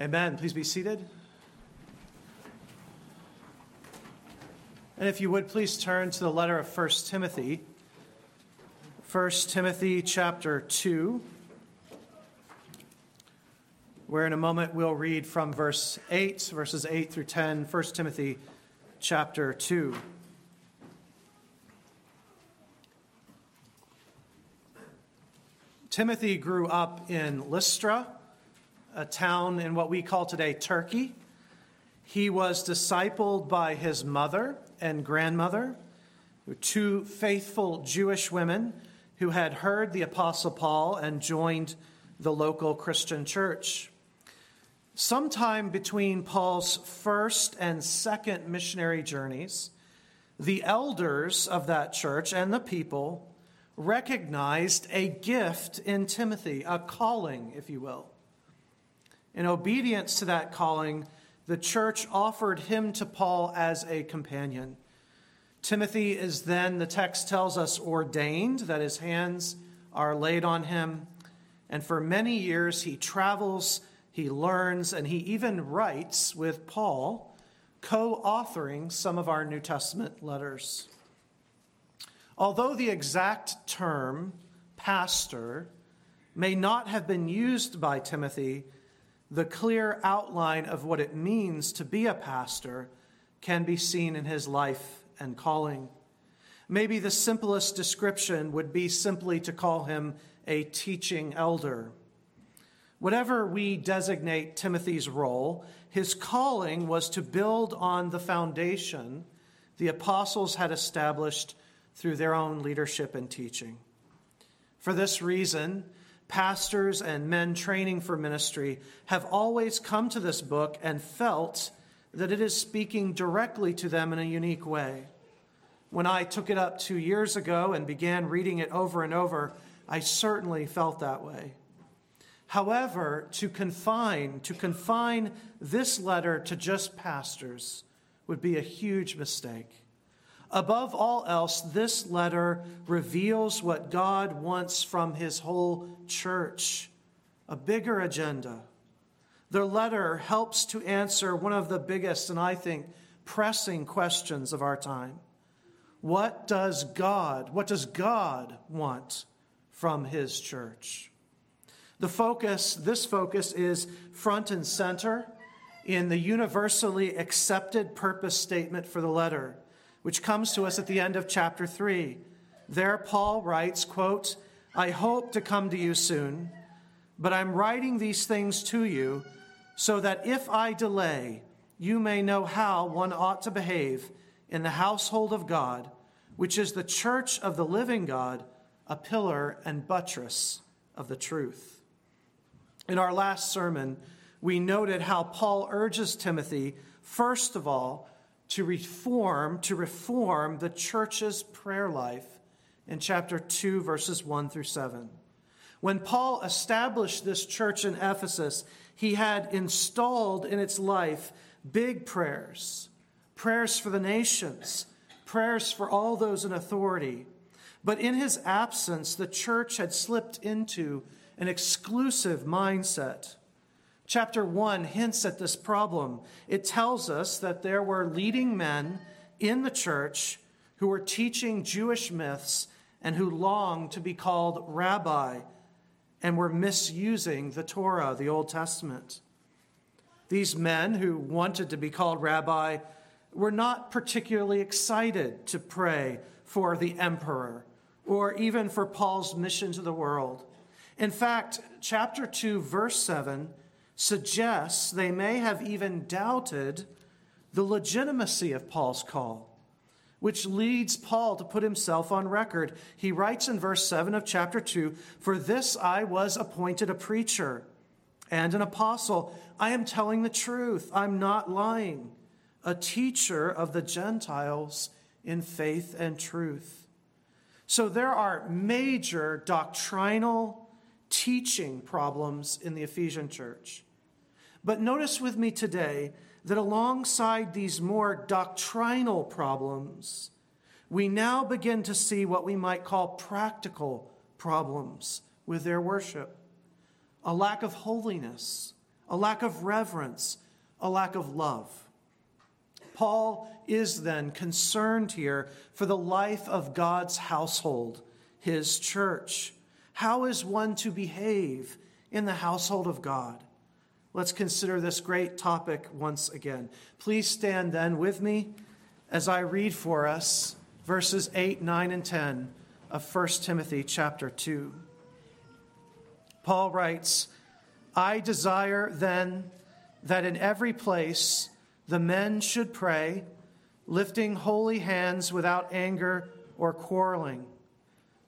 [0.00, 0.38] Amen.
[0.38, 1.04] Please be seated.
[4.96, 7.60] And if you would please turn to the letter of 1 Timothy.
[9.12, 11.20] 1 Timothy chapter 2,
[14.06, 18.38] where in a moment we'll read from verse 8, verses 8 through 10, 1 Timothy
[19.00, 19.94] chapter 2.
[25.90, 28.06] Timothy grew up in Lystra,
[28.94, 31.12] a town in what we call today Turkey.
[32.02, 35.76] He was discipled by his mother and grandmother,
[36.60, 38.72] two faithful Jewish women
[39.16, 41.76] who had heard the Apostle Paul and joined
[42.18, 43.90] the local Christian church.
[44.94, 49.70] Sometime between Paul's first and second missionary journeys,
[50.38, 53.30] the elders of that church and the people
[53.76, 58.06] recognized a gift in Timothy, a calling, if you will.
[59.34, 61.06] In obedience to that calling,
[61.46, 64.76] the church offered him to Paul as a companion.
[65.62, 69.56] Timothy is then, the text tells us, ordained, that his hands
[69.92, 71.06] are laid on him.
[71.68, 77.36] And for many years, he travels, he learns, and he even writes with Paul,
[77.80, 80.88] co authoring some of our New Testament letters.
[82.36, 84.32] Although the exact term,
[84.76, 85.68] pastor,
[86.34, 88.64] may not have been used by Timothy,
[89.30, 92.88] the clear outline of what it means to be a pastor
[93.40, 95.88] can be seen in his life and calling.
[96.68, 100.14] Maybe the simplest description would be simply to call him
[100.46, 101.92] a teaching elder.
[102.98, 109.24] Whatever we designate Timothy's role, his calling was to build on the foundation
[109.78, 111.56] the apostles had established
[111.94, 113.78] through their own leadership and teaching.
[114.78, 115.84] For this reason,
[116.30, 121.70] pastors and men training for ministry have always come to this book and felt
[122.14, 125.06] that it is speaking directly to them in a unique way.
[125.90, 129.52] When I took it up two years ago and began reading it over and over,
[129.88, 131.52] I certainly felt that way.
[132.46, 137.84] However, to confine, to confine this letter to just pastors
[138.28, 139.79] would be a huge mistake.
[140.52, 146.90] Above all else, this letter reveals what God wants from his whole church
[147.48, 148.62] a bigger agenda.
[149.50, 152.86] The letter helps to answer one of the biggest and I think
[153.24, 155.18] pressing questions of our time.
[156.00, 159.24] What does God, what does God want
[159.72, 161.10] from his church?
[161.98, 165.26] The focus, this focus is front and center
[165.84, 169.56] in the universally accepted purpose statement for the letter
[170.02, 172.18] which comes to us at the end of chapter 3.
[172.68, 174.36] There, Paul writes, quote,
[174.74, 176.50] I hope to come to you soon,
[177.18, 179.24] but I'm writing these things to you
[179.76, 181.42] so that if I delay,
[181.78, 184.10] you may know how one ought to behave
[184.50, 185.90] in the household of God,
[186.36, 188.44] which is the church of the living God,
[188.86, 190.60] a pillar and buttress
[190.94, 191.80] of the truth.
[192.88, 193.96] In our last sermon,
[194.40, 198.09] we noted how Paul urges Timothy, first of all,
[198.50, 202.26] to reform, to reform the church's prayer life
[202.86, 205.08] in chapter 2, verses 1 through 7.
[205.80, 211.32] When Paul established this church in Ephesus, he had installed in its life
[211.70, 212.88] big prayers,
[213.34, 214.86] prayers for the nations,
[215.24, 217.26] prayers for all those in authority.
[217.84, 221.04] But in his absence, the church had slipped into
[221.38, 223.36] an exclusive mindset
[224.10, 226.18] Chapter 1 hints at this problem.
[226.48, 228.98] It tells us that there were leading men
[229.38, 230.40] in the church
[230.78, 232.66] who were teaching Jewish myths
[233.00, 235.42] and who longed to be called rabbi
[236.24, 239.20] and were misusing the Torah, the Old Testament.
[240.28, 242.78] These men who wanted to be called rabbi
[243.32, 247.64] were not particularly excited to pray for the emperor
[248.04, 250.42] or even for Paul's mission to the world.
[250.98, 253.50] In fact, chapter 2, verse 7
[254.00, 256.86] suggests they may have even doubted
[257.52, 259.60] the legitimacy of Paul's call,
[260.20, 262.72] which leads Paul to put himself on record.
[262.96, 267.62] He writes in verse 7 of chapter 2 For this I was appointed a preacher
[268.30, 269.38] and an apostle.
[269.58, 272.10] I am telling the truth, I'm not lying,
[272.64, 274.88] a teacher of the Gentiles
[275.26, 276.86] in faith and truth.
[277.66, 280.70] So there are major doctrinal
[281.10, 283.84] teaching problems in the Ephesian church.
[284.64, 286.12] But notice with me today
[286.44, 290.30] that alongside these more doctrinal problems,
[290.88, 296.36] we now begin to see what we might call practical problems with their worship
[297.22, 298.72] a lack of holiness,
[299.08, 300.38] a lack of reverence,
[300.80, 301.70] a lack of love.
[302.94, 308.02] Paul is then concerned here for the life of God's household,
[308.38, 309.52] his church.
[309.92, 311.76] How is one to behave
[312.10, 313.44] in the household of God?
[314.12, 316.68] Let's consider this great topic once again.
[316.98, 318.48] Please stand then with me
[319.08, 322.52] as I read for us verses 8, 9, and 10
[322.90, 324.74] of 1 Timothy chapter 2.
[326.42, 327.28] Paul writes,
[327.94, 329.50] I desire then
[330.02, 331.48] that in every place
[331.86, 333.22] the men should pray,
[333.86, 337.44] lifting holy hands without anger or quarreling.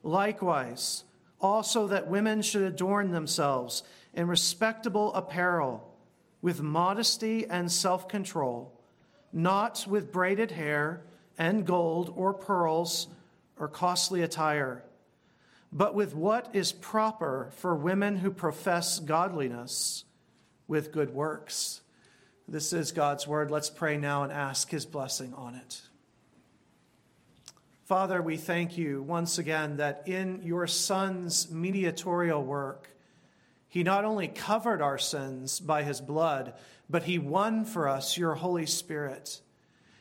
[0.01, 1.03] Likewise,
[1.41, 3.83] also that women should adorn themselves
[4.13, 5.89] in respectable apparel,
[6.41, 8.79] with modesty and self control,
[9.31, 11.01] not with braided hair
[11.37, 13.07] and gold or pearls
[13.57, 14.83] or costly attire,
[15.71, 20.05] but with what is proper for women who profess godliness
[20.67, 21.81] with good works.
[22.47, 23.49] This is God's word.
[23.49, 25.81] Let's pray now and ask his blessing on it.
[27.85, 32.89] Father, we thank you once again that in your Son's mediatorial work,
[33.73, 36.53] he not only covered our sins by his blood,
[36.87, 39.41] but he won for us your Holy Spirit.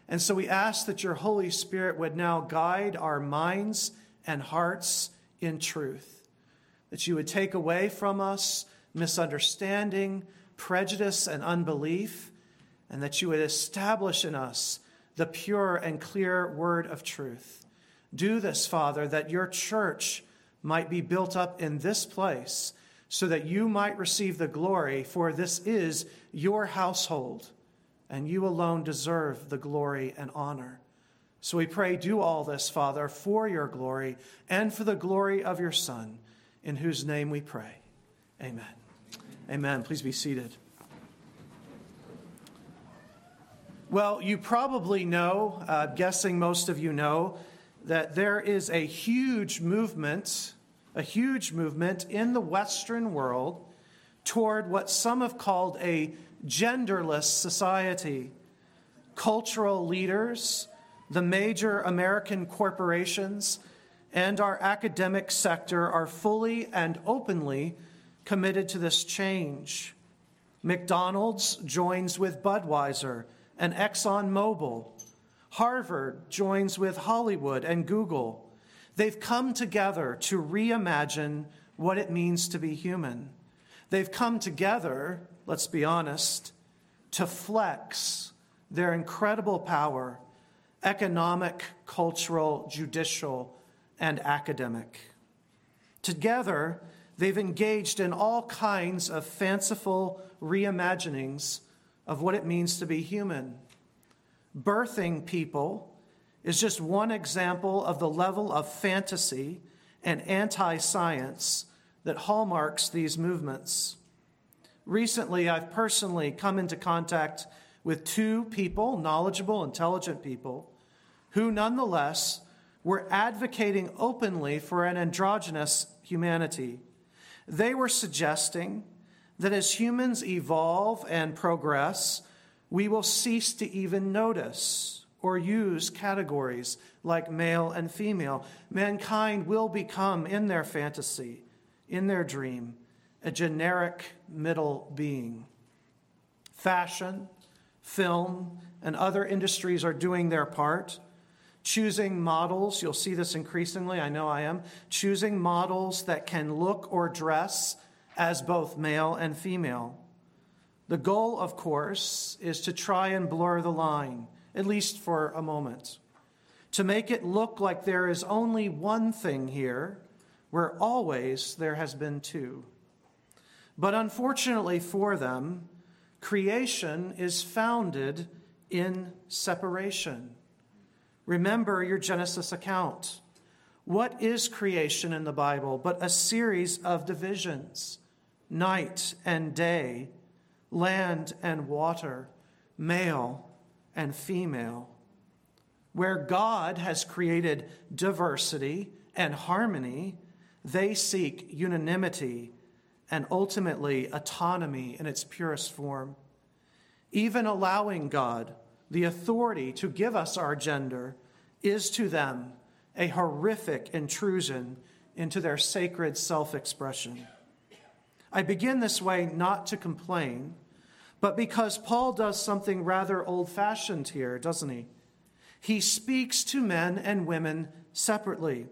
[0.07, 3.93] And so we ask that your Holy Spirit would now guide our minds
[4.27, 5.09] and hearts
[5.41, 6.29] in truth,
[6.91, 10.25] that you would take away from us misunderstanding,
[10.59, 12.31] prejudice, and unbelief
[12.91, 14.81] and that you would establish in us
[15.17, 17.65] the pure and clear word of truth.
[18.15, 20.23] Do this, Father, that your church
[20.63, 22.75] might be built up in this place,
[23.12, 27.47] so that you might receive the glory, for this is your household,
[28.09, 30.81] and you alone deserve the glory and honor.
[31.43, 34.17] So we pray, do all this, Father, for your glory
[34.49, 36.20] and for the glory of your Son,
[36.64, 37.75] in whose name we pray.
[38.43, 38.64] Amen.
[39.50, 39.82] Amen.
[39.82, 40.56] Please be seated.
[43.91, 47.37] Well, you probably know, uh, guessing most of you know,
[47.85, 50.55] that there is a huge movement,
[50.94, 53.65] a huge movement in the Western world
[54.25, 56.15] toward what some have called a
[56.47, 58.31] genderless society.
[59.15, 60.69] Cultural leaders,
[61.11, 63.59] the major American corporations,
[64.12, 67.75] and our academic sector are fully and openly
[68.25, 69.94] committed to this change.
[70.62, 73.25] McDonald's joins with Budweiser
[73.59, 74.87] and ExxonMobil.
[75.50, 78.52] Harvard joins with Hollywood and Google.
[79.03, 83.31] They've come together to reimagine what it means to be human.
[83.91, 86.53] They've come together, let's be honest,
[87.11, 88.33] to flex
[88.71, 90.21] their incredible power
[90.85, 93.61] economic, cultural, judicial,
[93.99, 95.01] and academic.
[96.03, 96.81] Together,
[97.19, 101.59] they've engaged in all kinds of fanciful reimaginings
[102.07, 103.59] of what it means to be human.
[104.57, 105.92] Birthing people
[106.44, 109.62] is just one example of the level of fantasy
[110.03, 111.67] and anti science
[112.05, 113.97] that hallmarks these movements.
[114.85, 117.47] Recently, I've personally come into contact
[117.85, 120.73] with two people, knowledgeable, intelligent people,
[121.31, 122.41] who nonetheless
[122.85, 126.81] were advocating openly for an androgynous humanity.
[127.47, 128.85] They were suggesting
[129.39, 132.23] that as humans evolve and progress,
[132.71, 138.44] we will cease to even notice or use categories like male and female.
[138.70, 141.44] Mankind will become, in their fantasy,
[141.88, 142.74] in their dream,
[143.22, 145.46] a generic middle being.
[146.52, 147.29] Fashion,
[147.82, 150.98] film, and other industries are doing their part.
[151.62, 156.93] Choosing models, you'll see this increasingly, I know I am, choosing models that can look
[156.93, 157.76] or dress
[158.17, 159.96] as both male and female.
[160.88, 165.43] The goal, of course, is to try and blur the line, at least for a
[165.43, 165.99] moment,
[166.73, 169.99] to make it look like there is only one thing here,
[170.51, 172.65] where always there has been two.
[173.79, 175.69] But unfortunately for them,
[176.21, 178.29] creation is founded
[178.71, 180.31] in separation.
[181.27, 183.21] Remember your Genesis account.
[183.85, 187.99] What is creation in the Bible but a series of divisions?
[188.53, 190.11] night and day,
[190.71, 192.29] land and water,
[192.77, 193.49] male
[193.94, 194.89] and female.
[195.93, 200.17] Where God has created diversity and harmony,
[200.65, 202.53] they seek unanimity
[203.11, 206.17] and ultimately autonomy in its purest form.
[207.11, 208.55] Even allowing God
[208.91, 211.17] the authority to give us our gender
[211.63, 212.53] is to them
[212.96, 214.77] a horrific intrusion
[215.17, 217.27] into their sacred self expression.
[218.32, 220.55] I begin this way not to complain,
[221.22, 224.88] but because Paul does something rather old fashioned here, doesn't he?
[225.60, 228.67] He speaks to men and women separately.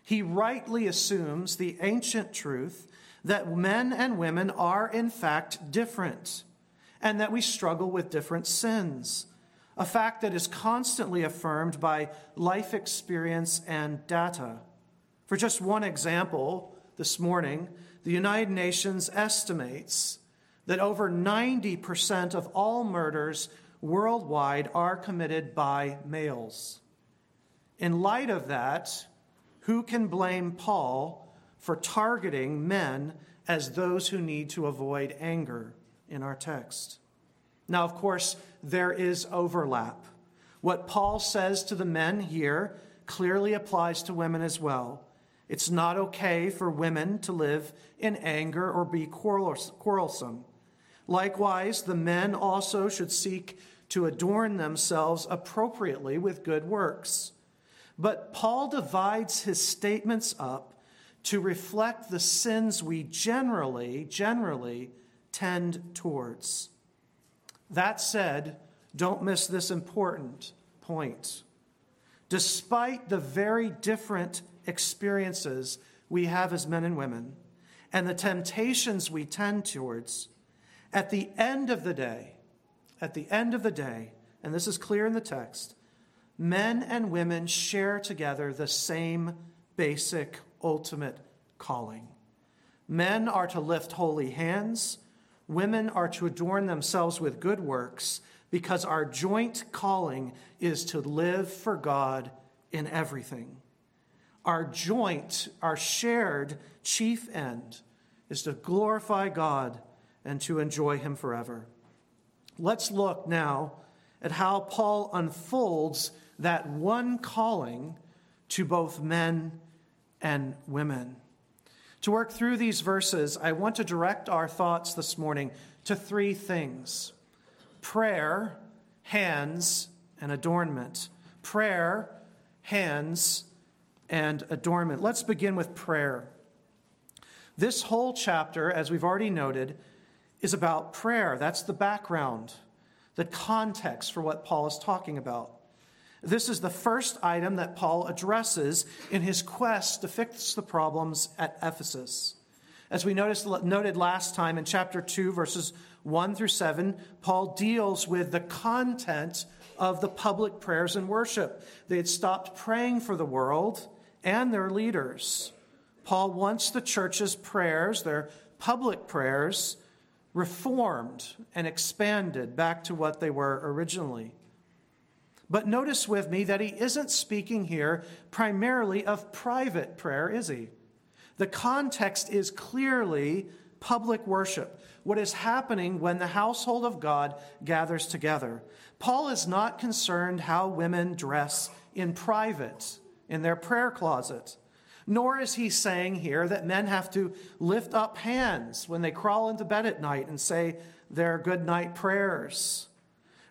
[0.00, 2.88] He rightly assumes the ancient truth
[3.24, 6.44] that men and women are, in fact, different
[7.02, 9.26] and that we struggle with different sins,
[9.76, 14.60] a fact that is constantly affirmed by life experience and data.
[15.26, 17.66] For just one example, this morning,
[18.04, 20.20] the United Nations estimates
[20.66, 23.48] that over 90% of all murders
[23.80, 26.80] worldwide are committed by males.
[27.78, 29.06] In light of that,
[29.60, 33.14] who can blame Paul for targeting men
[33.46, 35.74] as those who need to avoid anger?
[36.08, 36.98] in our text.
[37.68, 40.04] Now, of course, there is overlap.
[40.60, 45.04] What Paul says to the men here clearly applies to women as well.
[45.48, 50.44] It's not okay for women to live in anger or be quarrelsome.
[51.06, 53.58] Likewise, the men also should seek
[53.90, 57.32] to adorn themselves appropriately with good works.
[57.98, 60.82] But Paul divides his statements up
[61.24, 64.90] to reflect the sins we generally, generally
[65.32, 66.70] tend towards.
[67.70, 68.56] That said,
[68.96, 71.42] don't miss this important point.
[72.28, 77.34] Despite the very different experiences we have as men and women
[77.92, 80.28] and the temptations we tend towards,
[80.94, 82.36] at the end of the day,
[83.02, 85.74] at the end of the day, and this is clear in the text,
[86.38, 89.34] men and women share together the same
[89.76, 91.18] basic ultimate
[91.58, 92.08] calling.
[92.88, 94.98] Men are to lift holy hands
[95.46, 98.20] Women are to adorn themselves with good works
[98.50, 102.30] because our joint calling is to live for God
[102.72, 103.56] in everything.
[104.44, 107.80] Our joint, our shared chief end
[108.30, 109.80] is to glorify God
[110.24, 111.66] and to enjoy Him forever.
[112.58, 113.74] Let's look now
[114.22, 117.96] at how Paul unfolds that one calling
[118.50, 119.60] to both men
[120.20, 121.16] and women.
[122.02, 125.50] To work through these verses, I want to direct our thoughts this morning
[125.84, 127.12] to three things
[127.80, 128.58] prayer,
[129.02, 129.88] hands,
[130.20, 131.08] and adornment.
[131.42, 132.10] Prayer,
[132.62, 133.44] hands,
[134.08, 135.02] and adornment.
[135.02, 136.28] Let's begin with prayer.
[137.56, 139.76] This whole chapter, as we've already noted,
[140.44, 141.38] is about prayer.
[141.40, 142.52] That's the background,
[143.14, 145.52] the context for what Paul is talking about.
[146.22, 151.30] This is the first item that Paul addresses in his quest to fix the problems
[151.38, 152.34] at Ephesus.
[152.90, 155.72] As we noticed, noted last time in chapter 2, verses
[156.02, 159.46] 1 through 7, Paul deals with the content
[159.78, 161.66] of the public prayers and worship.
[161.88, 163.88] They had stopped praying for the world
[164.22, 165.54] and their leaders.
[166.04, 169.78] Paul wants the church's prayers, their public prayers,
[170.34, 174.34] reformed and expanded back to what they were originally.
[175.48, 180.68] But notice with me that he isn't speaking here primarily of private prayer, is he?
[181.36, 183.46] The context is clearly
[183.78, 188.62] public worship, what is happening when the household of God gathers together.
[188.98, 192.98] Paul is not concerned how women dress in private,
[193.28, 194.56] in their prayer closet.
[195.06, 199.50] Nor is he saying here that men have to lift up hands when they crawl
[199.50, 200.76] into bed at night and say
[201.10, 202.88] their good night prayers.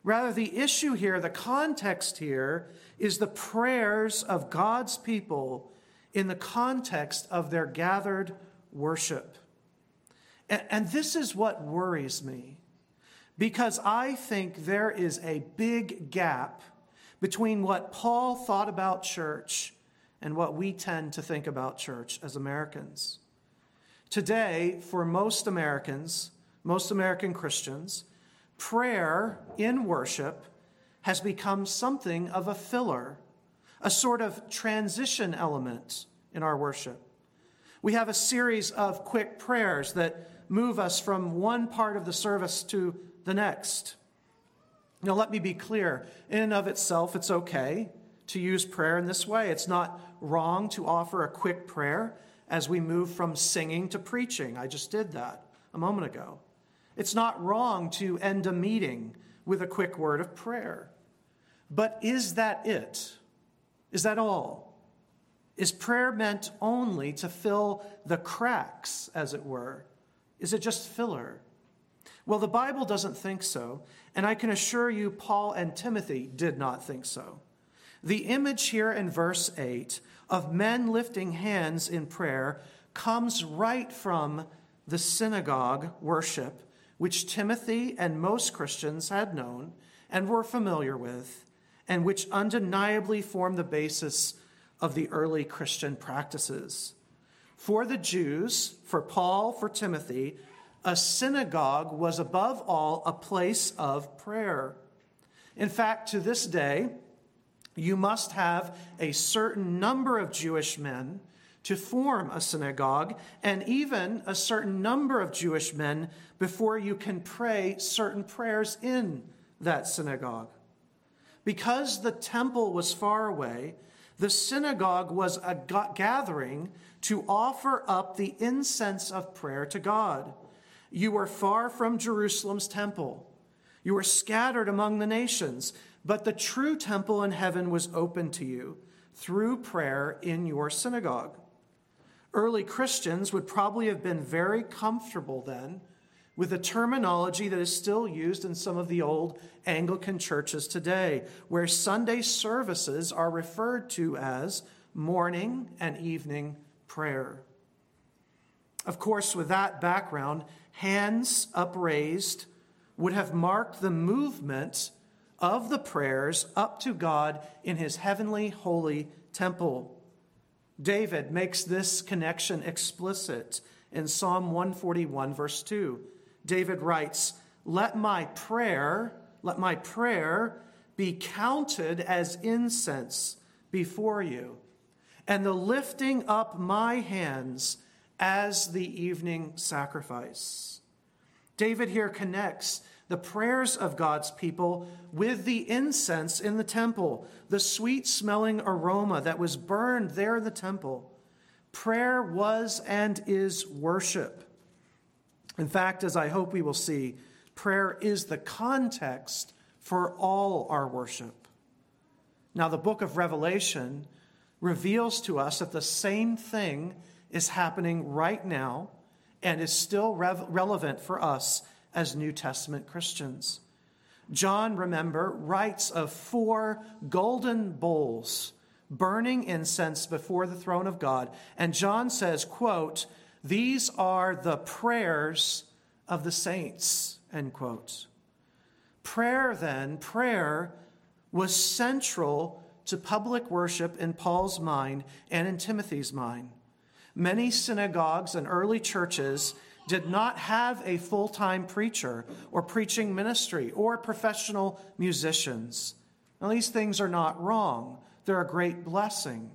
[0.04, 2.70] Rather, the issue here, the context here,
[3.00, 5.72] is the prayers of God's people
[6.14, 8.36] in the context of their gathered
[8.72, 9.38] worship.
[10.50, 12.58] And, this is what worries me,
[13.38, 16.62] because I think there is a big gap
[17.22, 19.74] between what Paul thought about church
[20.24, 23.20] and what we tend to think about church as Americans.
[24.10, 26.32] Today, for most Americans,
[26.64, 28.06] most American Christians,
[28.58, 30.46] prayer in worship
[31.02, 33.18] has become something of a filler,
[33.82, 37.02] a sort of transition element in our worship.
[37.82, 42.14] We have a series of quick prayers that move us from one part of the
[42.14, 43.96] service to the next.
[45.02, 47.90] Now, let me be clear in and of itself, it's okay
[48.28, 49.50] to use prayer in this way.
[49.50, 52.16] It's not wrong to offer a quick prayer
[52.50, 54.58] as we move from singing to preaching.
[54.58, 56.40] I just did that a moment ago.
[56.96, 59.16] It's not wrong to end a meeting
[59.46, 60.90] with a quick word of prayer.
[61.70, 63.14] But is that it?
[63.92, 64.74] Is that all?
[65.58, 69.86] Is prayer meant only to fill the cracks, as it were?
[70.40, 71.42] Is it just filler?
[72.26, 73.82] Well, the Bible doesn't think so,
[74.16, 77.40] and I can assure you Paul and Timothy did not think so.
[78.04, 80.00] The image here in verse 8
[80.30, 82.62] of men lifting hands in prayer
[82.94, 84.46] comes right from
[84.88, 86.62] the synagogue worship
[86.98, 89.74] which Timothy and most Christians had known
[90.10, 91.46] and were familiar with,
[91.88, 94.36] and which undeniably formed the basis
[94.80, 96.94] of the early Christian practices.
[97.58, 100.38] For the Jews, for Paul, for Timothy,
[100.86, 104.76] a synagogue was above all a place of prayer.
[105.56, 106.90] In fact, to this day,
[107.76, 111.20] you must have a certain number of Jewish men
[111.64, 117.22] to form a synagogue, and even a certain number of Jewish men before you can
[117.22, 119.24] pray certain prayers in
[119.62, 120.50] that synagogue.
[121.46, 123.76] Because the temple was far away,
[124.20, 125.56] the synagogue was a
[125.96, 126.70] gathering
[127.02, 130.34] to offer up the incense of prayer to God.
[130.92, 133.30] You were far from Jerusalem's temple.
[133.84, 135.74] You were scattered among the nations,
[136.06, 138.78] but the true temple in heaven was open to you
[139.14, 141.38] through prayer in your synagogue.
[142.34, 145.82] Early Christians would probably have been very comfortable then
[146.36, 151.24] with a terminology that is still used in some of the old Anglican churches today,
[151.48, 154.64] where Sunday services are referred to as
[154.96, 156.56] morning and evening
[156.88, 157.44] prayer.
[158.86, 162.46] Of course, with that background, hands upraised
[162.98, 164.90] would have marked the movement
[165.44, 170.02] of the prayers up to God in his heavenly holy temple.
[170.82, 173.60] David makes this connection explicit
[173.92, 176.00] in Psalm 141, verse 2.
[176.46, 177.34] David writes,
[177.66, 180.62] Let my prayer, let my prayer
[180.96, 183.36] be counted as incense
[183.70, 184.58] before you,
[185.28, 187.80] and the lifting up my hands
[188.18, 190.80] as the evening sacrifice.
[191.58, 197.60] David here connects the prayers of God's people with the incense in the temple, the
[197.60, 201.12] sweet smelling aroma that was burned there in the temple.
[201.72, 204.50] Prayer was and is worship.
[205.58, 207.16] In fact, as I hope we will see,
[207.56, 211.48] prayer is the context for all our worship.
[212.56, 214.08] Now, the book of Revelation
[214.62, 216.96] reveals to us that the same thing
[217.30, 218.90] is happening right now
[219.42, 221.64] and is still rev- relevant for us
[221.94, 223.60] as New Testament Christians.
[224.32, 228.54] John, remember, writes of four golden bowls
[228.90, 231.30] burning incense before the throne of God.
[231.58, 233.06] And John says, quote,
[233.44, 235.66] these are the prayers
[236.08, 238.08] of the saints, end quote.
[239.04, 240.74] Prayer, then, prayer
[241.32, 246.50] was central to public worship in Paul's mind and in Timothy's mind.
[247.16, 249.56] Many synagogues and early churches
[249.88, 255.96] did not have a full time preacher or preaching ministry or professional musicians.
[256.42, 259.52] Now, these things are not wrong, they're a great blessing.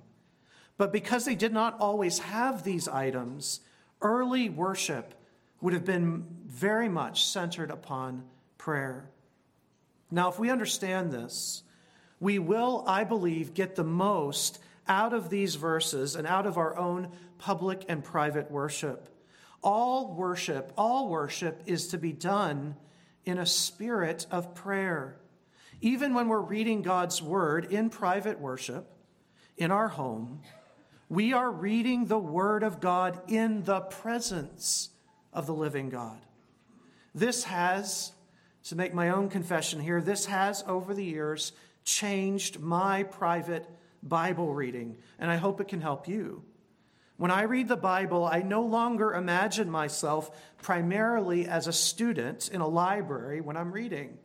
[0.77, 3.59] But because they did not always have these items,
[4.01, 5.13] early worship
[5.61, 8.23] would have been very much centered upon
[8.57, 9.09] prayer.
[10.09, 11.63] Now, if we understand this,
[12.19, 16.75] we will, I believe, get the most out of these verses and out of our
[16.77, 19.09] own public and private worship.
[19.61, 22.75] All worship, all worship is to be done
[23.25, 25.19] in a spirit of prayer.
[25.81, 28.89] Even when we're reading God's word in private worship,
[29.57, 30.41] in our home,
[31.09, 34.89] we are reading the word of God in the presence
[35.33, 36.19] of the living God.
[37.13, 38.13] This has,
[38.65, 41.51] to make my own confession here, this has over the years
[41.83, 43.69] changed my private
[44.03, 46.43] Bible reading, and I hope it can help you.
[47.19, 52.61] When I read the Bible, I no longer imagine myself primarily as a student in
[52.61, 54.17] a library when I'm reading.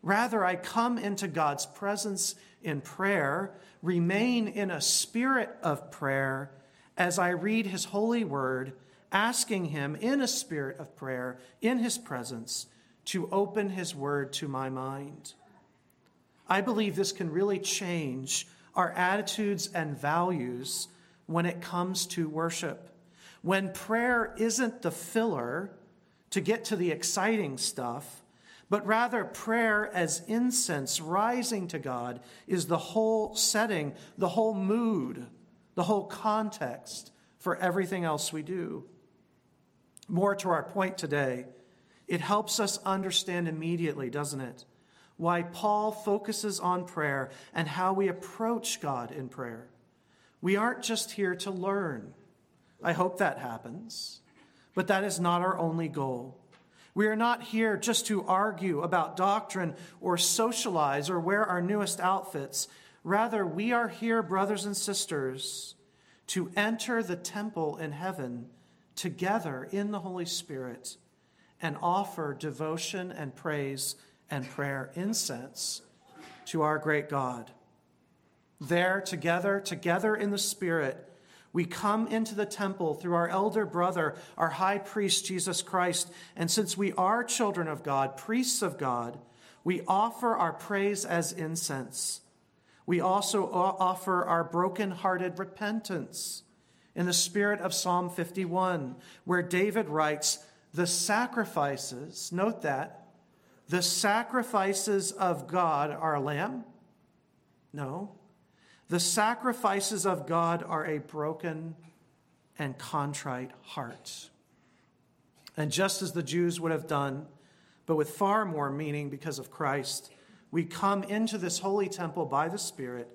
[0.00, 6.52] Rather, I come into God's presence in prayer, remain in a spirit of prayer
[6.96, 8.74] as I read His holy word,
[9.10, 12.66] asking Him in a spirit of prayer, in His presence,
[13.06, 15.32] to open His word to my mind.
[16.48, 18.46] I believe this can really change
[18.76, 20.86] our attitudes and values
[21.26, 22.90] when it comes to worship.
[23.42, 25.70] When prayer isn't the filler
[26.30, 28.22] to get to the exciting stuff,
[28.70, 35.26] but rather prayer as incense rising to God is the whole setting, the whole mood,
[35.74, 38.84] the whole context for everything else we do.
[40.08, 41.46] More to our point today,
[42.08, 44.64] it helps us understand immediately, doesn't it?
[45.16, 49.68] Why Paul focuses on prayer and how we approach God in prayer.
[50.44, 52.12] We aren't just here to learn.
[52.82, 54.20] I hope that happens.
[54.74, 56.36] But that is not our only goal.
[56.94, 61.98] We are not here just to argue about doctrine or socialize or wear our newest
[61.98, 62.68] outfits.
[63.04, 65.76] Rather, we are here, brothers and sisters,
[66.26, 68.50] to enter the temple in heaven
[68.96, 70.98] together in the Holy Spirit
[71.62, 73.96] and offer devotion and praise
[74.30, 75.80] and prayer incense
[76.44, 77.50] to our great God.
[78.60, 81.10] There, together, together in the Spirit,
[81.52, 86.10] we come into the temple through our elder brother, our high priest, Jesus Christ.
[86.34, 89.18] And since we are children of God, priests of God,
[89.62, 92.20] we offer our praise as incense.
[92.86, 96.42] We also offer our broken-hearted repentance
[96.94, 103.08] in the spirit of Psalm 51, where David writes, The sacrifices, note that,
[103.68, 106.64] the sacrifices of God are a lamb?
[107.72, 108.12] No.
[108.88, 111.74] The sacrifices of God are a broken
[112.58, 114.30] and contrite heart.
[115.56, 117.26] And just as the Jews would have done,
[117.86, 120.12] but with far more meaning because of Christ,
[120.50, 123.08] we come into this holy temple by the Spirit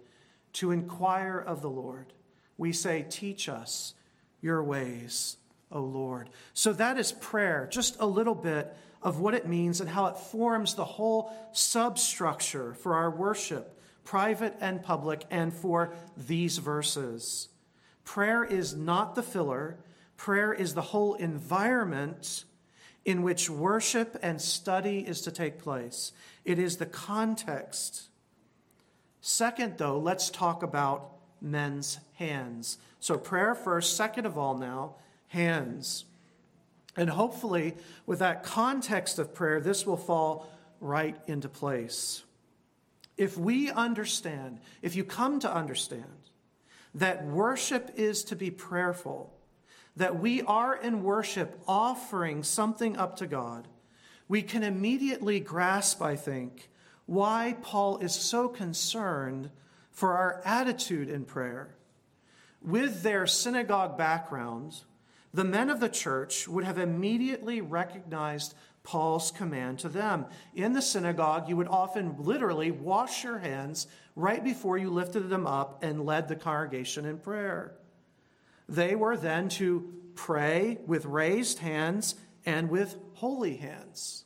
[0.53, 2.13] to inquire of the Lord.
[2.57, 3.93] We say, Teach us
[4.41, 5.37] your ways,
[5.71, 6.29] O Lord.
[6.53, 10.17] So that is prayer, just a little bit of what it means and how it
[10.17, 13.78] forms the whole substructure for our worship
[14.09, 17.47] private and public, and for these verses.
[18.03, 19.77] Prayer is not the filler,
[20.17, 22.43] prayer is the whole environment
[23.05, 26.11] in which worship and study is to take place.
[26.43, 28.09] It is the context.
[29.21, 32.79] Second, though, let's talk about men's hands.
[32.99, 34.95] So, prayer first, second of all, now,
[35.27, 36.05] hands.
[36.97, 37.75] And hopefully,
[38.07, 40.49] with that context of prayer, this will fall
[40.81, 42.23] right into place
[43.19, 46.05] if we understand, if you come to understand
[46.95, 49.31] that worship is to be prayerful,
[49.97, 53.67] that we are in worship offering something up to God,
[54.29, 56.69] we can immediately grasp, I think,
[57.07, 59.49] why Paul is so concerned
[59.91, 61.75] for our attitude in prayer.
[62.61, 64.83] With their synagogue background,
[65.33, 70.25] the men of the church would have immediately recognized Paul's command to them.
[70.55, 75.45] In the synagogue, you would often literally wash your hands right before you lifted them
[75.45, 77.73] up and led the congregation in prayer.
[78.67, 82.15] They were then to pray with raised hands
[82.45, 84.25] and with holy hands.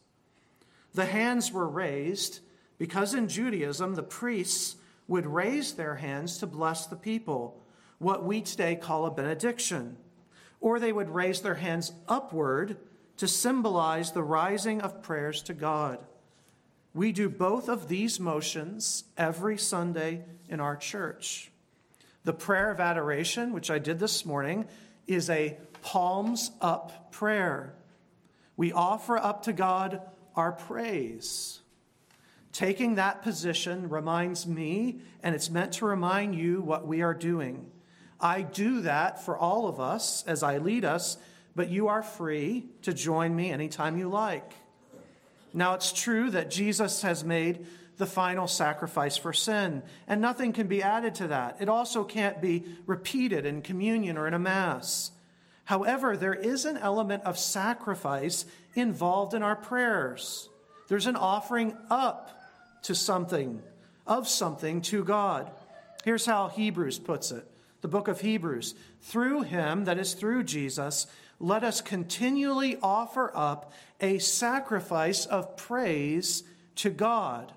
[0.93, 2.39] The hands were raised
[2.77, 4.75] because in Judaism, the priests
[5.07, 7.61] would raise their hands to bless the people,
[7.99, 9.97] what we today call a benediction.
[10.59, 12.77] Or they would raise their hands upward
[13.23, 15.97] to symbolize the rising of prayers to God.
[16.93, 21.49] We do both of these motions every Sunday in our church.
[22.25, 24.67] The prayer of adoration, which I did this morning,
[25.07, 27.73] is a palms up prayer.
[28.57, 30.01] We offer up to God
[30.35, 31.61] our praise.
[32.51, 37.71] Taking that position reminds me, and it's meant to remind you what we are doing.
[38.19, 41.15] I do that for all of us as I lead us
[41.55, 44.51] but you are free to join me anytime you like.
[45.53, 47.65] Now, it's true that Jesus has made
[47.97, 51.57] the final sacrifice for sin, and nothing can be added to that.
[51.59, 55.11] It also can't be repeated in communion or in a Mass.
[55.65, 60.49] However, there is an element of sacrifice involved in our prayers.
[60.87, 62.31] There's an offering up
[62.83, 63.61] to something,
[64.05, 65.51] of something to God.
[66.03, 67.47] Here's how Hebrews puts it
[67.81, 68.75] the book of Hebrews.
[69.01, 71.05] Through him, that is through Jesus,
[71.43, 76.43] let us continually offer up a sacrifice of praise
[76.75, 77.51] to God.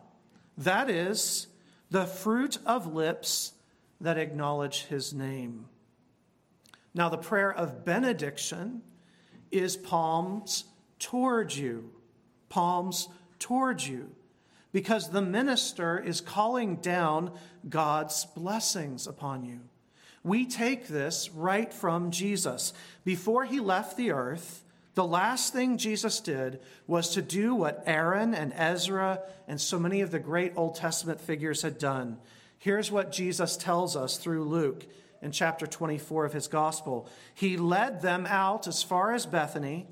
[0.58, 1.46] That is
[1.90, 3.52] the fruit of lips
[4.00, 5.66] that acknowledge his name.
[6.94, 8.82] Now, the prayer of benediction
[9.52, 10.64] is palms
[10.98, 11.92] towards you,
[12.48, 14.10] palms towards you,
[14.72, 17.30] because the minister is calling down
[17.68, 19.60] God's blessings upon you.
[20.26, 22.72] We take this right from Jesus.
[23.04, 26.58] Before he left the earth, the last thing Jesus did
[26.88, 31.20] was to do what Aaron and Ezra and so many of the great Old Testament
[31.20, 32.18] figures had done.
[32.58, 34.84] Here's what Jesus tells us through Luke
[35.22, 37.08] in chapter 24 of his gospel.
[37.32, 39.86] He led them out as far as Bethany,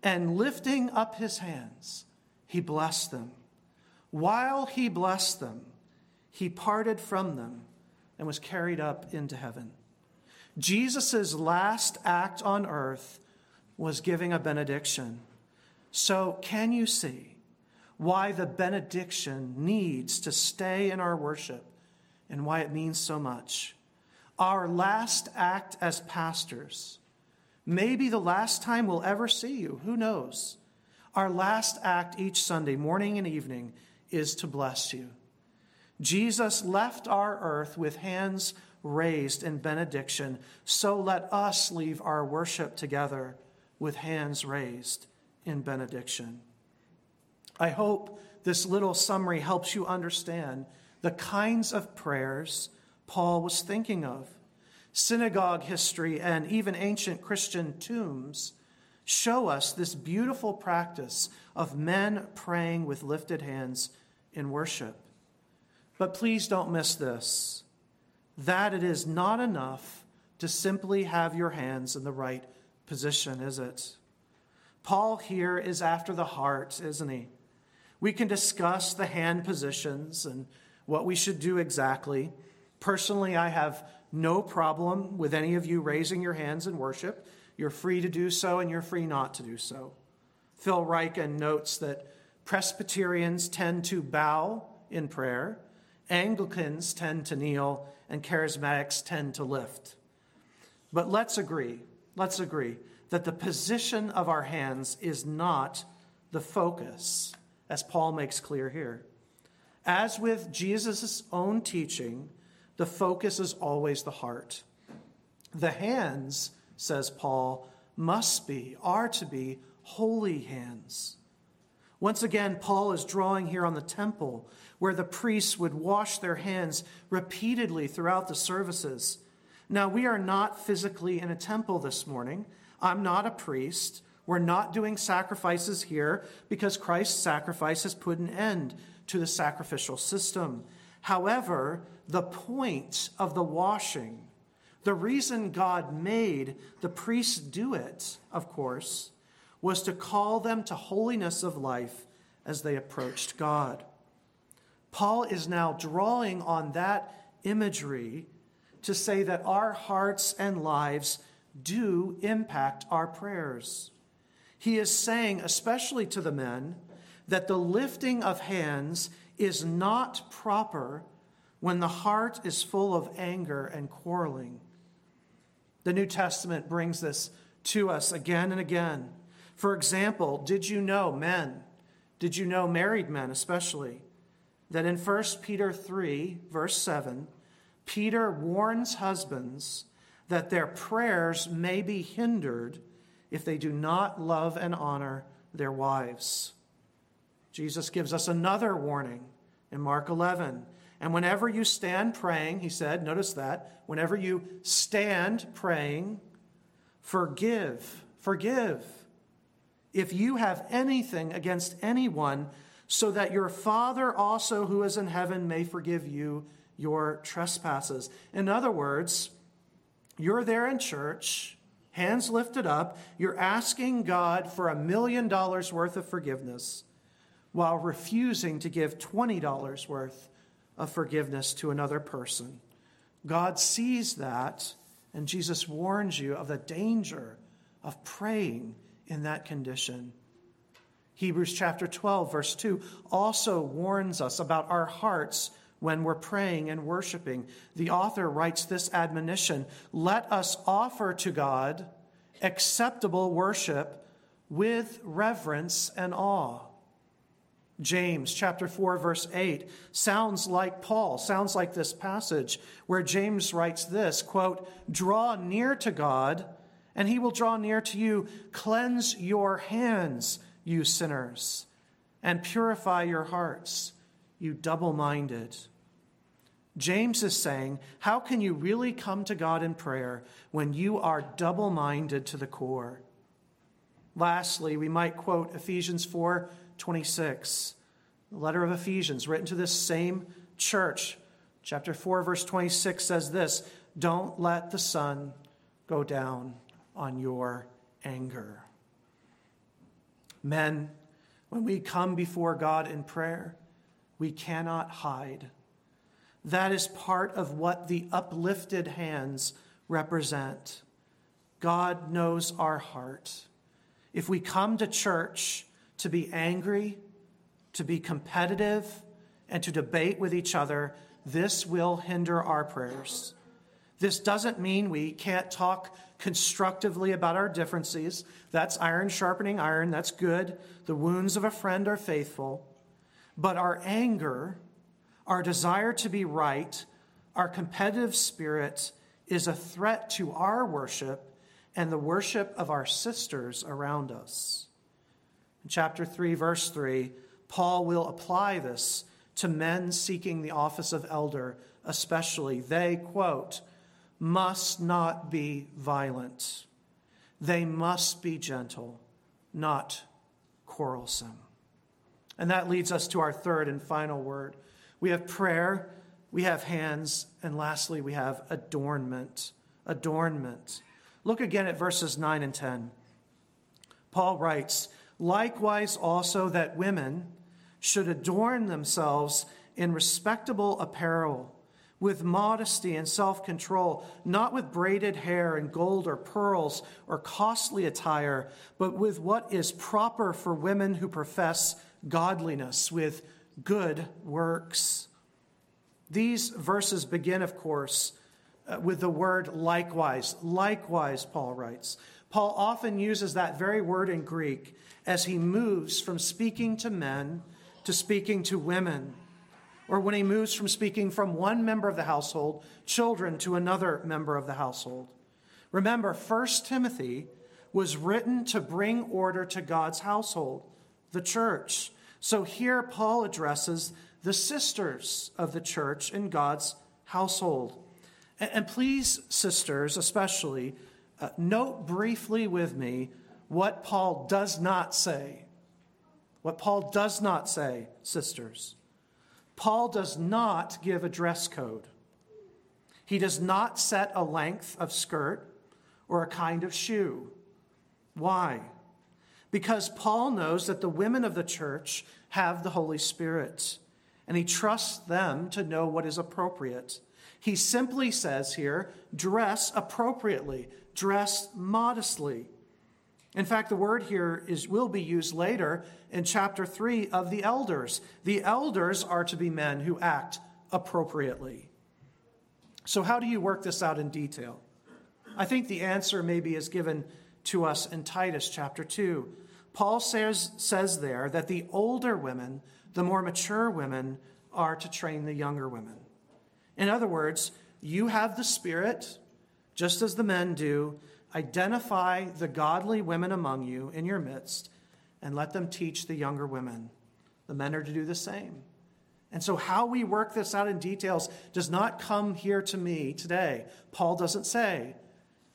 [0.00, 2.04] and lifting up his hands,
[2.46, 3.32] he blessed them.
[4.12, 5.62] While he blessed them,
[6.30, 7.62] he parted from them
[8.18, 9.72] and was carried up into heaven.
[10.58, 13.18] Jesus' last act on earth
[13.76, 15.20] was giving a benediction.
[15.90, 17.36] So, can you see
[17.96, 21.64] why the benediction needs to stay in our worship
[22.28, 23.74] and why it means so much?
[24.38, 26.98] Our last act as pastors,
[27.64, 30.56] maybe the last time we'll ever see you, who knows?
[31.14, 33.74] Our last act each Sunday, morning and evening,
[34.10, 35.10] is to bless you.
[36.02, 40.38] Jesus left our earth with hands raised in benediction.
[40.64, 43.36] So let us leave our worship together
[43.78, 45.06] with hands raised
[45.44, 46.40] in benediction.
[47.58, 50.66] I hope this little summary helps you understand
[51.00, 52.70] the kinds of prayers
[53.06, 54.28] Paul was thinking of.
[54.92, 58.52] Synagogue history and even ancient Christian tombs
[59.04, 63.90] show us this beautiful practice of men praying with lifted hands
[64.32, 65.01] in worship.
[66.02, 67.62] But please don't miss this
[68.36, 70.04] that it is not enough
[70.40, 72.42] to simply have your hands in the right
[72.86, 73.98] position, is it?
[74.82, 77.28] Paul here is after the heart, isn't he?
[78.00, 80.46] We can discuss the hand positions and
[80.86, 82.32] what we should do exactly.
[82.80, 87.28] Personally, I have no problem with any of you raising your hands in worship.
[87.56, 89.92] You're free to do so and you're free not to do so.
[90.56, 92.12] Phil Ryken notes that
[92.44, 95.60] Presbyterians tend to bow in prayer,
[96.10, 99.96] Anglicans tend to kneel, and charismatics tend to lift.
[100.92, 101.80] But let's agree,
[102.16, 102.76] let's agree
[103.10, 105.84] that the position of our hands is not
[106.30, 107.32] the focus,
[107.68, 109.04] as Paul makes clear here.
[109.84, 112.28] As with Jesus' own teaching,
[112.76, 114.62] the focus is always the heart.
[115.54, 121.16] The hands, says Paul, must be, are to be holy hands.
[122.00, 124.48] Once again, Paul is drawing here on the temple
[124.82, 129.18] where the priests would wash their hands repeatedly throughout the services.
[129.68, 132.46] Now, we are not physically in a temple this morning.
[132.80, 134.02] I'm not a priest.
[134.26, 138.74] We're not doing sacrifices here because Christ's sacrifice has put an end
[139.06, 140.64] to the sacrificial system.
[141.02, 144.18] However, the point of the washing,
[144.82, 149.12] the reason God made the priests do it, of course,
[149.60, 152.08] was to call them to holiness of life
[152.44, 153.84] as they approached God.
[154.92, 158.26] Paul is now drawing on that imagery
[158.82, 161.18] to say that our hearts and lives
[161.60, 163.90] do impact our prayers.
[164.58, 166.76] He is saying, especially to the men,
[167.26, 171.02] that the lifting of hands is not proper
[171.60, 174.60] when the heart is full of anger and quarreling.
[175.84, 177.30] The New Testament brings this
[177.64, 179.10] to us again and again.
[179.54, 181.62] For example, did you know, men,
[182.18, 184.02] did you know, married men especially,
[184.72, 187.28] that in 1 Peter 3, verse 7,
[187.84, 189.84] Peter warns husbands
[190.28, 192.78] that their prayers may be hindered
[193.30, 196.52] if they do not love and honor their wives.
[197.52, 199.24] Jesus gives us another warning
[199.70, 200.64] in Mark 11.
[201.00, 206.20] And whenever you stand praying, he said, notice that, whenever you stand praying,
[207.00, 208.84] forgive, forgive.
[209.92, 212.48] If you have anything against anyone,
[212.92, 216.44] so that your Father also who is in heaven may forgive you
[216.76, 218.10] your trespasses.
[218.34, 219.30] In other words,
[220.18, 221.56] you're there in church,
[221.92, 226.84] hands lifted up, you're asking God for a million dollars worth of forgiveness
[227.52, 230.28] while refusing to give $20 worth
[230.76, 232.60] of forgiveness to another person.
[233.24, 234.74] God sees that,
[235.14, 237.38] and Jesus warns you of the danger
[237.82, 238.74] of praying
[239.06, 240.12] in that condition.
[241.22, 242.80] Hebrews chapter 12, verse 2
[243.12, 247.46] also warns us about our hearts when we're praying and worshiping.
[247.76, 251.86] The author writes this admonition Let us offer to God
[252.42, 254.04] acceptable worship
[254.50, 256.62] with reverence and awe.
[257.80, 263.84] James chapter 4 verse 8 sounds like Paul, sounds like this passage where James writes
[263.84, 266.46] this, quote, "Draw near to God,
[266.96, 268.26] and he will draw near to you.
[268.50, 271.66] Cleanse your hands, you sinners,
[272.22, 273.92] and purify your hearts,
[274.38, 275.56] you double-minded."
[276.76, 280.22] James is saying, how can you really come to God in prayer
[280.52, 283.00] when you are double-minded to the core?
[284.16, 287.74] Lastly, we might quote Ephesians 4 26,
[288.32, 291.18] the letter of Ephesians, written to this same church.
[291.62, 293.62] Chapter 4, verse 26 says this
[293.98, 295.32] Don't let the sun
[295.86, 296.54] go down
[296.96, 297.66] on your
[298.04, 298.64] anger.
[300.42, 300.90] Men,
[301.48, 303.56] when we come before God in prayer,
[304.18, 305.50] we cannot hide.
[306.44, 309.52] That is part of what the uplifted hands
[309.88, 310.82] represent.
[311.60, 313.46] God knows our heart.
[314.12, 315.66] If we come to church
[315.98, 316.98] to be angry,
[317.74, 319.02] to be competitive,
[319.48, 323.34] and to debate with each other, this will hinder our prayers.
[323.98, 328.24] This doesn't mean we can't talk constructively about our differences.
[328.52, 330.56] That's iron sharpening iron, that's good.
[330.86, 332.64] The wounds of a friend are faithful.
[333.36, 334.56] But our anger,
[335.26, 336.84] our desire to be right,
[337.34, 338.92] our competitive spirit
[339.26, 341.34] is a threat to our worship
[341.74, 344.68] and the worship of our sisters around us.
[345.64, 347.10] In chapter 3, verse 3,
[347.48, 349.04] Paul will apply this
[349.36, 352.60] to men seeking the office of elder, especially.
[352.60, 353.60] They, quote,
[354.22, 356.66] must not be violent.
[357.40, 359.00] They must be gentle,
[359.52, 360.00] not
[360.64, 361.40] quarrelsome.
[362.38, 364.54] And that leads us to our third and final word.
[365.00, 365.90] We have prayer,
[366.30, 369.50] we have hands, and lastly, we have adornment.
[369.86, 370.82] Adornment.
[371.24, 372.92] Look again at verses 9 and 10.
[374.12, 377.26] Paul writes, Likewise, also that women
[377.80, 381.51] should adorn themselves in respectable apparel,
[382.02, 387.86] with modesty and self control, not with braided hair and gold or pearls or costly
[387.86, 391.76] attire, but with what is proper for women who profess
[392.08, 393.22] godliness, with
[393.62, 395.06] good works.
[396.10, 398.14] These verses begin, of course,
[398.66, 400.34] uh, with the word likewise.
[400.42, 401.98] Likewise, Paul writes.
[402.30, 407.42] Paul often uses that very word in Greek as he moves from speaking to men
[407.84, 409.14] to speaking to women,
[409.88, 414.00] or when he moves from speaking from one member of the household, children, to another
[414.04, 415.08] member of the household.
[415.70, 417.26] Remember, 1 Timothy
[417.72, 420.62] was written to bring order to God's household,
[421.12, 421.92] the church.
[422.20, 423.92] So here Paul addresses
[424.22, 427.74] the sisters of the church in God's household.
[428.38, 430.74] And please, sisters, especially,
[431.20, 433.10] uh, note briefly with me
[433.48, 435.44] what Paul does not say.
[436.42, 438.74] What Paul does not say, sisters.
[439.56, 441.86] Paul does not give a dress code.
[443.04, 445.46] He does not set a length of skirt
[446.08, 447.30] or a kind of shoe.
[448.14, 448.60] Why?
[449.50, 453.78] Because Paul knows that the women of the church have the Holy Spirit,
[454.26, 457.00] and he trusts them to know what is appropriate.
[457.38, 462.46] He simply says here dress appropriately, dress modestly.
[463.34, 467.42] In fact, the word here is, will be used later in chapter 3 of the
[467.42, 468.02] elders.
[468.24, 470.38] The elders are to be men who act
[470.70, 471.68] appropriately.
[472.84, 474.60] So, how do you work this out in detail?
[475.36, 477.04] I think the answer maybe is given
[477.44, 479.32] to us in Titus chapter 2.
[479.72, 482.60] Paul says, says there that the older women,
[482.92, 484.18] the more mature women,
[484.52, 485.96] are to train the younger women.
[486.76, 489.18] In other words, you have the Spirit,
[489.74, 491.00] just as the men do,
[491.34, 494.70] Identify the godly women among you in your midst
[495.22, 496.90] and let them teach the younger women.
[497.46, 498.62] The men are to do the same.
[499.30, 503.14] And so, how we work this out in details does not come here to me
[503.14, 503.64] today.
[503.90, 504.94] Paul doesn't say.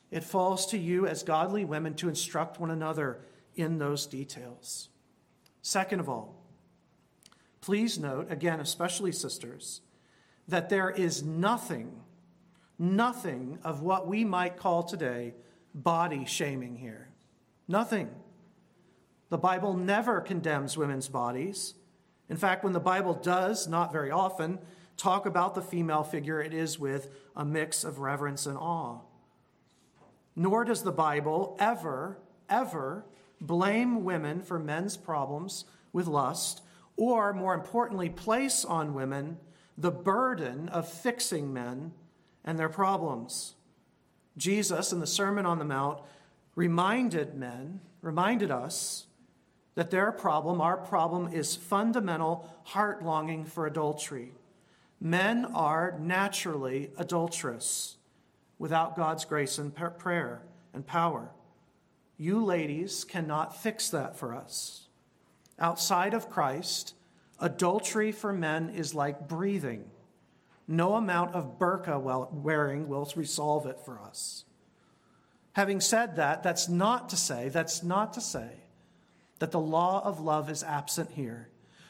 [0.09, 3.19] It falls to you as godly women to instruct one another
[3.55, 4.89] in those details.
[5.61, 6.41] Second of all,
[7.61, 9.81] please note, again, especially sisters,
[10.47, 12.01] that there is nothing,
[12.79, 15.33] nothing of what we might call today
[15.77, 17.09] body shaming here.
[17.67, 18.09] Nothing.
[19.29, 21.75] The Bible never condemns women's bodies.
[22.29, 24.59] In fact, when the Bible does, not very often,
[24.95, 28.99] talk about the female figure, it is with a mix of reverence and awe.
[30.35, 32.17] Nor does the Bible ever,
[32.49, 33.05] ever
[33.39, 36.61] blame women for men's problems with lust,
[36.95, 39.37] or more importantly, place on women
[39.77, 41.91] the burden of fixing men
[42.43, 43.53] and their problems.
[44.37, 45.99] Jesus, in the Sermon on the Mount,
[46.55, 49.07] reminded men, reminded us
[49.75, 54.31] that their problem, our problem, is fundamental heart longing for adultery.
[54.99, 57.97] Men are naturally adulterous
[58.57, 60.41] without God's grace and prayer
[60.73, 61.29] and power.
[62.17, 64.87] You ladies cannot fix that for us.
[65.59, 66.95] Outside of Christ,
[67.39, 69.85] adultery for men is like breathing.
[70.67, 74.43] No amount of burqa wearing will resolve it for us.
[75.53, 78.49] Having said that, that's not to say, that's not to say
[79.39, 81.49] that the law of love is absent here.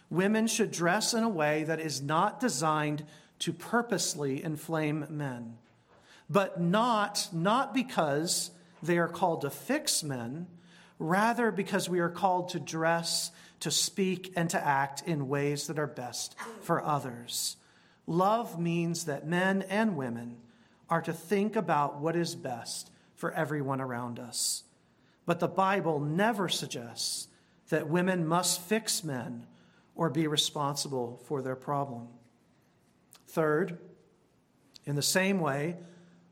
[0.09, 3.03] Women should dress in a way that is not designed
[3.39, 5.57] to purposely inflame men,
[6.29, 8.51] but not, not because
[8.81, 10.47] they are called to fix men,
[10.99, 15.79] rather because we are called to dress, to speak, and to act in ways that
[15.79, 17.57] are best for others.
[18.07, 20.37] Love means that men and women
[20.89, 24.63] are to think about what is best for everyone around us.
[25.25, 27.27] But the Bible never suggests
[27.69, 29.45] that women must fix men
[29.93, 32.07] or be responsible for their problem.
[33.27, 33.77] Third,
[34.85, 35.75] in the same way,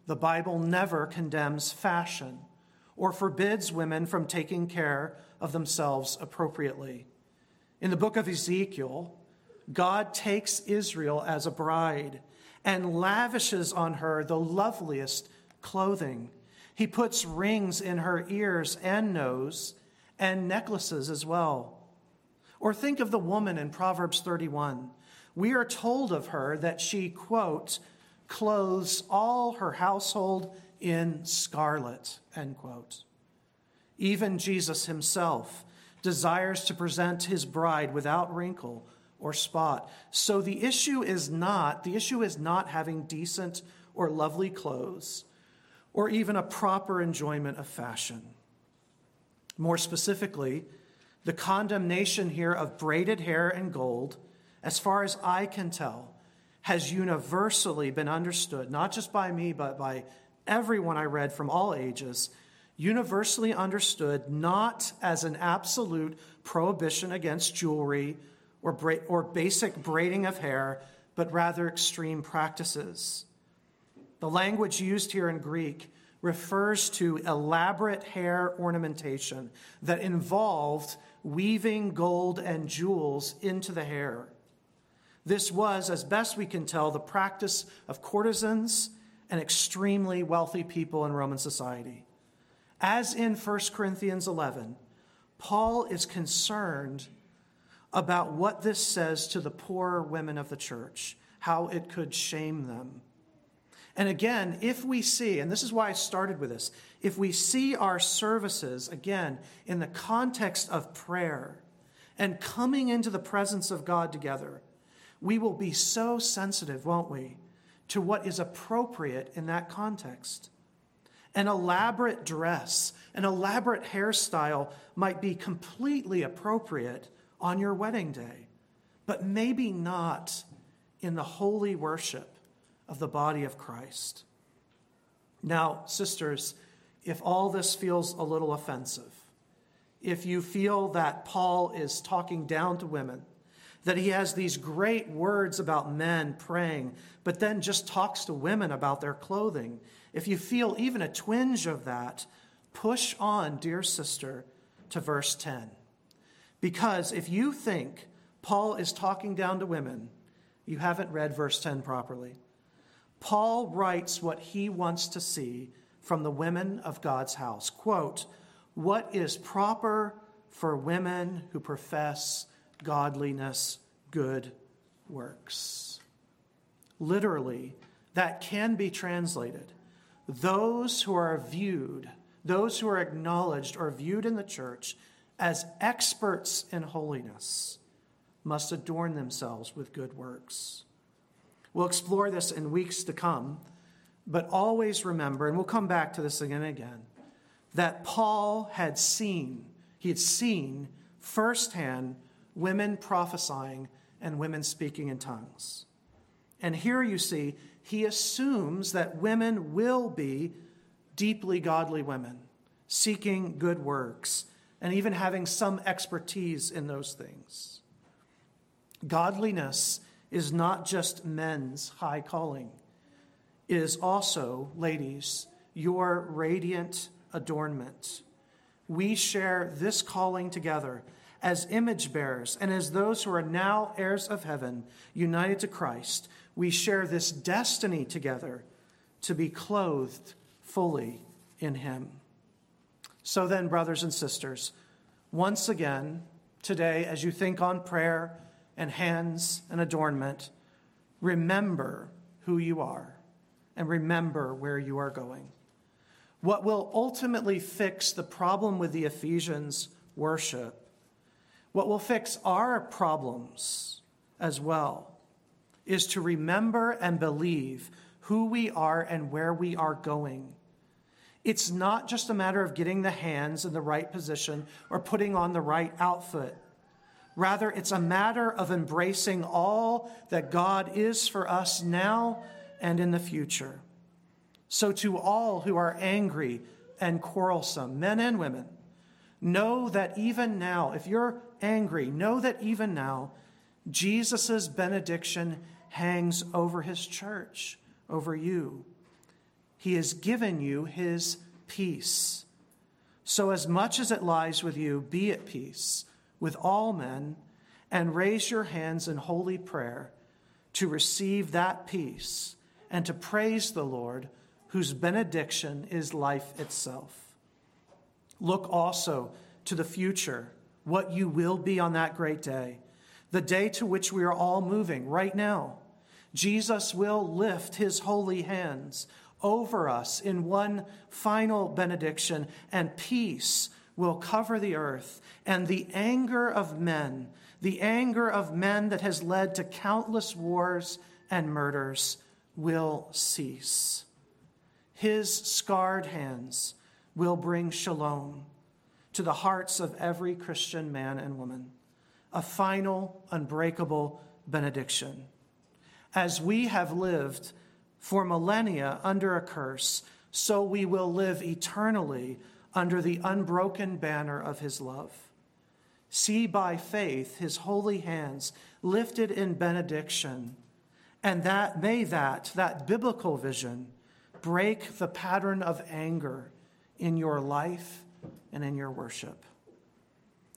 [0.07, 2.39] the Bible never condemns fashion
[2.95, 7.07] or forbids women from taking care of themselves appropriately.
[7.81, 9.13] In the book of Ezekiel,
[9.71, 12.21] God takes Israel as a bride
[12.63, 15.29] and lavishes on her the loveliest
[15.61, 16.29] clothing.
[16.73, 19.75] He puts rings in her ears and nose
[20.19, 21.77] and necklaces as well.
[22.59, 24.89] Or think of the woman in Proverbs 31.
[25.35, 27.79] We are told of her that she, quote,
[28.27, 33.03] clothes all her household in scarlet, end quote.
[33.97, 35.65] Even Jesus himself
[36.01, 38.87] desires to present his bride without wrinkle
[39.25, 39.89] or spot.
[40.11, 43.63] So the issue is not, the issue is not having decent
[43.95, 45.25] or lovely clothes
[45.93, 48.21] or even a proper enjoyment of fashion.
[49.57, 50.65] More specifically,
[51.23, 54.17] the condemnation here of braided hair and gold,
[54.61, 56.13] as far as I can tell,
[56.61, 60.03] has universally been understood, not just by me, but by
[60.45, 62.29] everyone I read from all ages,
[62.77, 68.17] universally understood not as an absolute prohibition against jewelry
[68.65, 70.81] or, bra- or basic braiding of hair,
[71.13, 73.25] but rather extreme practices.
[74.19, 75.93] The language used here in Greek
[76.23, 79.51] refers to elaborate hair ornamentation
[79.83, 84.27] that involved weaving gold and jewels into the hair.
[85.27, 88.89] This was, as best we can tell, the practice of courtesans
[89.29, 92.03] and extremely wealthy people in Roman society.
[92.81, 94.75] As in 1 Corinthians 11,
[95.37, 97.07] Paul is concerned
[97.95, 102.67] about what this says to the poor women of the church, how it could shame
[102.67, 103.01] them.
[103.95, 106.71] And again, if we see, and this is why I started with this,
[107.01, 111.59] if we see our services, again, in the context of prayer
[112.19, 114.61] and coming into the presence of God together,
[115.21, 117.37] we will be so sensitive, won't we,
[117.87, 120.49] to what is appropriate in that context.
[121.33, 127.07] An elaborate dress, an elaborate hairstyle might be completely appropriate
[127.45, 128.47] on your wedding day,
[129.05, 130.43] but maybe not
[131.01, 132.39] in the holy worship
[132.89, 134.23] of the body of Christ.
[135.43, 136.55] Now, sisters,
[137.03, 139.13] if all this feels a little offensive,
[140.01, 143.21] if you feel that Paul is talking down to women,
[143.83, 148.71] that he has these great words about men praying, but then just talks to women
[148.71, 149.79] about their clothing,
[150.13, 152.25] if you feel even a twinge of that,
[152.73, 154.45] push on, dear sister,
[154.89, 155.69] to verse 10.
[156.65, 158.07] Because if you think
[158.41, 160.09] Paul is talking down to women,
[160.65, 162.33] you haven't read verse 10 properly.
[163.19, 165.69] Paul writes what he wants to see
[166.01, 167.69] from the women of God's house.
[167.69, 168.25] Quote,
[168.73, 170.15] What is proper
[170.49, 172.47] for women who profess
[172.83, 173.77] godliness,
[174.09, 174.51] good
[175.07, 175.99] works?
[176.99, 177.75] Literally,
[178.15, 179.67] that can be translated.
[180.27, 182.09] Those who are viewed,
[182.43, 184.97] those who are acknowledged or viewed in the church
[185.39, 187.79] as experts in holiness
[188.43, 190.83] must adorn themselves with good works.
[191.73, 193.59] We'll explore this in weeks to come,
[194.25, 197.01] but always remember, and we'll come back to this again and again,
[197.73, 199.65] that Paul had seen,
[199.99, 200.87] he had seen
[201.19, 202.15] firsthand
[202.55, 203.89] women prophesying
[204.21, 205.85] and women speaking in tongues.
[206.61, 210.53] And here you see, he assumes that women will be
[211.15, 212.39] deeply godly women,
[212.87, 214.45] seeking good works,
[214.81, 217.81] and even having some expertise in those things.
[219.05, 219.99] Godliness
[220.31, 222.71] is not just men's high calling,
[223.67, 228.21] it is also, ladies, your radiant adornment.
[228.87, 231.03] We share this calling together
[231.41, 236.29] as image bearers and as those who are now heirs of heaven, united to Christ.
[236.55, 238.63] We share this destiny together
[239.21, 241.21] to be clothed fully
[241.59, 242.09] in Him.
[243.27, 244.71] So then, brothers and sisters,
[245.31, 246.21] once again,
[246.61, 248.37] today, as you think on prayer,
[248.77, 250.51] and hands and adornment,
[251.21, 252.11] remember
[252.41, 253.15] who you are
[253.75, 255.47] and remember where you are going.
[256.41, 260.87] What will ultimately fix the problem with the Ephesians' worship,
[261.71, 264.01] what will fix our problems
[264.39, 265.17] as well,
[265.87, 267.89] is to remember and believe
[268.21, 270.53] who we are and where we are going.
[271.45, 275.35] It's not just a matter of getting the hands in the right position or putting
[275.35, 276.57] on the right outfit.
[277.35, 282.43] Rather, it's a matter of embracing all that God is for us now
[282.81, 283.79] and in the future.
[284.69, 286.61] So, to all who are angry
[286.99, 288.65] and quarrelsome, men and women,
[289.39, 293.33] know that even now, if you're angry, know that even now,
[293.91, 297.77] Jesus' benediction hangs over his church,
[298.09, 298.85] over you.
[299.85, 302.45] He has given you his peace.
[303.23, 306.05] So, as much as it lies with you, be at peace
[306.39, 307.35] with all men
[307.91, 310.09] and raise your hands in holy prayer
[310.73, 312.55] to receive that peace
[312.89, 314.27] and to praise the Lord,
[314.69, 317.35] whose benediction is life itself.
[318.41, 319.33] Look also
[319.65, 320.51] to the future
[320.83, 322.79] what you will be on that great day,
[323.29, 325.77] the day to which we are all moving right now.
[326.33, 329.05] Jesus will lift his holy hands
[329.45, 336.49] over us in one final benediction, and peace will cover the earth, and the anger
[336.49, 337.27] of men,
[337.61, 340.97] the anger of men that has led to countless wars
[341.29, 342.17] and murders,
[342.55, 344.05] will cease.
[344.95, 346.73] His scarred hands
[347.15, 348.45] will bring shalom
[349.13, 351.71] to the hearts of every Christian man and woman,
[352.33, 355.25] a final, unbreakable benediction.
[356.15, 357.51] As we have lived
[358.05, 362.37] for millennia under a curse, so we will live eternally
[362.75, 365.11] under the unbroken banner of his love.
[366.11, 368.53] See by faith his holy hands
[368.83, 370.55] lifted in benediction,
[371.23, 373.87] and that may that, that biblical vision,
[374.39, 376.51] break the pattern of anger
[376.99, 378.03] in your life
[378.53, 379.43] and in your worship.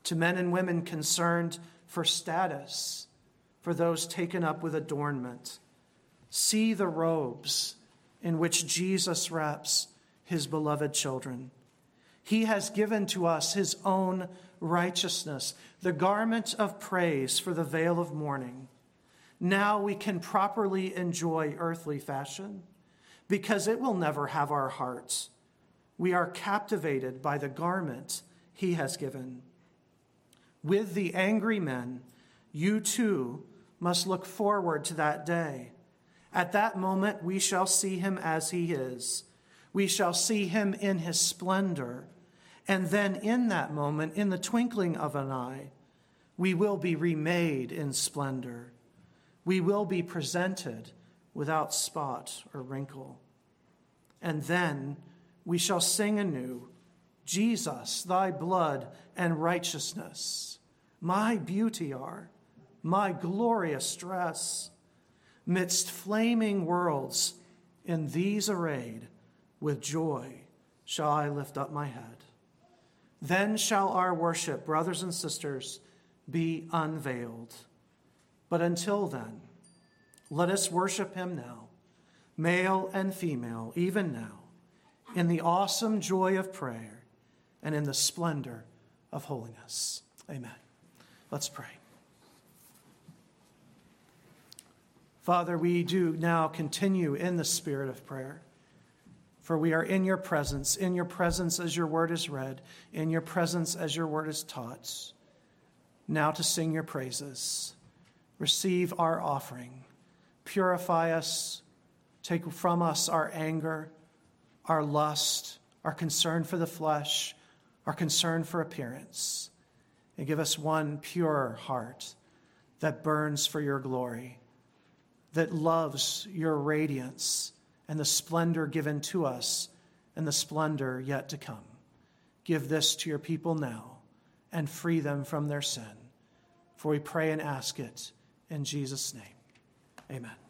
[0.05, 3.07] To men and women concerned for status,
[3.63, 5.61] for those taken up with adornment,
[6.31, 7.76] see the robes
[8.22, 9.89] in which Jesus wraps
[10.24, 11.51] his beloved children.
[12.22, 14.29] He has given to us his own
[14.61, 18.68] righteousness, the garment of praise for the veil of mourning.
[19.41, 22.64] Now we can properly enjoy earthly fashion
[23.29, 25.31] because it will never have our hearts.
[25.97, 28.22] We are captivated by the garment
[28.53, 29.43] he has given.
[30.62, 32.01] With the angry men,
[32.53, 33.45] you too
[33.81, 35.70] must look forward to that day.
[36.39, 39.24] At that moment, we shall see him as he is.
[39.72, 42.07] We shall see him in his splendor.
[42.68, 45.72] And then, in that moment, in the twinkling of an eye,
[46.36, 48.72] we will be remade in splendor.
[49.45, 50.93] We will be presented
[51.34, 53.20] without spot or wrinkle.
[54.22, 54.97] And then
[55.45, 56.68] we shall sing anew
[57.24, 58.86] Jesus, thy blood
[59.16, 60.61] and righteousness,
[61.01, 62.30] my beauty are,
[62.84, 64.70] my glorious dress.
[65.49, 67.33] Midst flaming worlds,
[67.87, 69.09] in these arrayed,
[69.61, 70.43] with joy
[70.85, 72.19] shall I lift up my head.
[73.23, 75.81] Then shall our worship, brothers and sisters,
[76.31, 77.55] be unveiled.
[78.51, 79.41] But until then,
[80.31, 81.69] let us worship him now,
[82.37, 84.41] male and female, even now,
[85.15, 87.05] in the awesome joy of prayer
[87.63, 88.67] and in the splendor
[89.11, 90.03] of holiness.
[90.31, 90.51] Amen.
[91.31, 91.78] Let's pray.
[95.29, 98.41] Father, we do now continue in the spirit of prayer.
[99.43, 102.62] For we are in your presence, in your presence as your word is read,
[102.95, 105.12] in your presence as your word is taught.
[106.09, 107.74] Now to sing your praises.
[108.39, 109.85] Receive our offering.
[110.47, 111.61] Purify us.
[112.22, 113.91] Take from us our anger,
[114.64, 117.37] our lust, our concern for the flesh,
[117.85, 119.51] our concern for appearance.
[120.16, 122.14] And give us one pure heart
[122.81, 124.38] that burns for your glory
[125.35, 127.53] that loves your radiance
[127.89, 129.68] and the splendor given to us
[130.16, 131.64] and the splendor yet to come.
[132.45, 133.99] Give this to your people now
[134.53, 135.85] and free them from their sin.
[136.76, 138.12] For we pray and ask it
[138.49, 139.22] in Jesus' name.
[140.11, 140.48] Amen.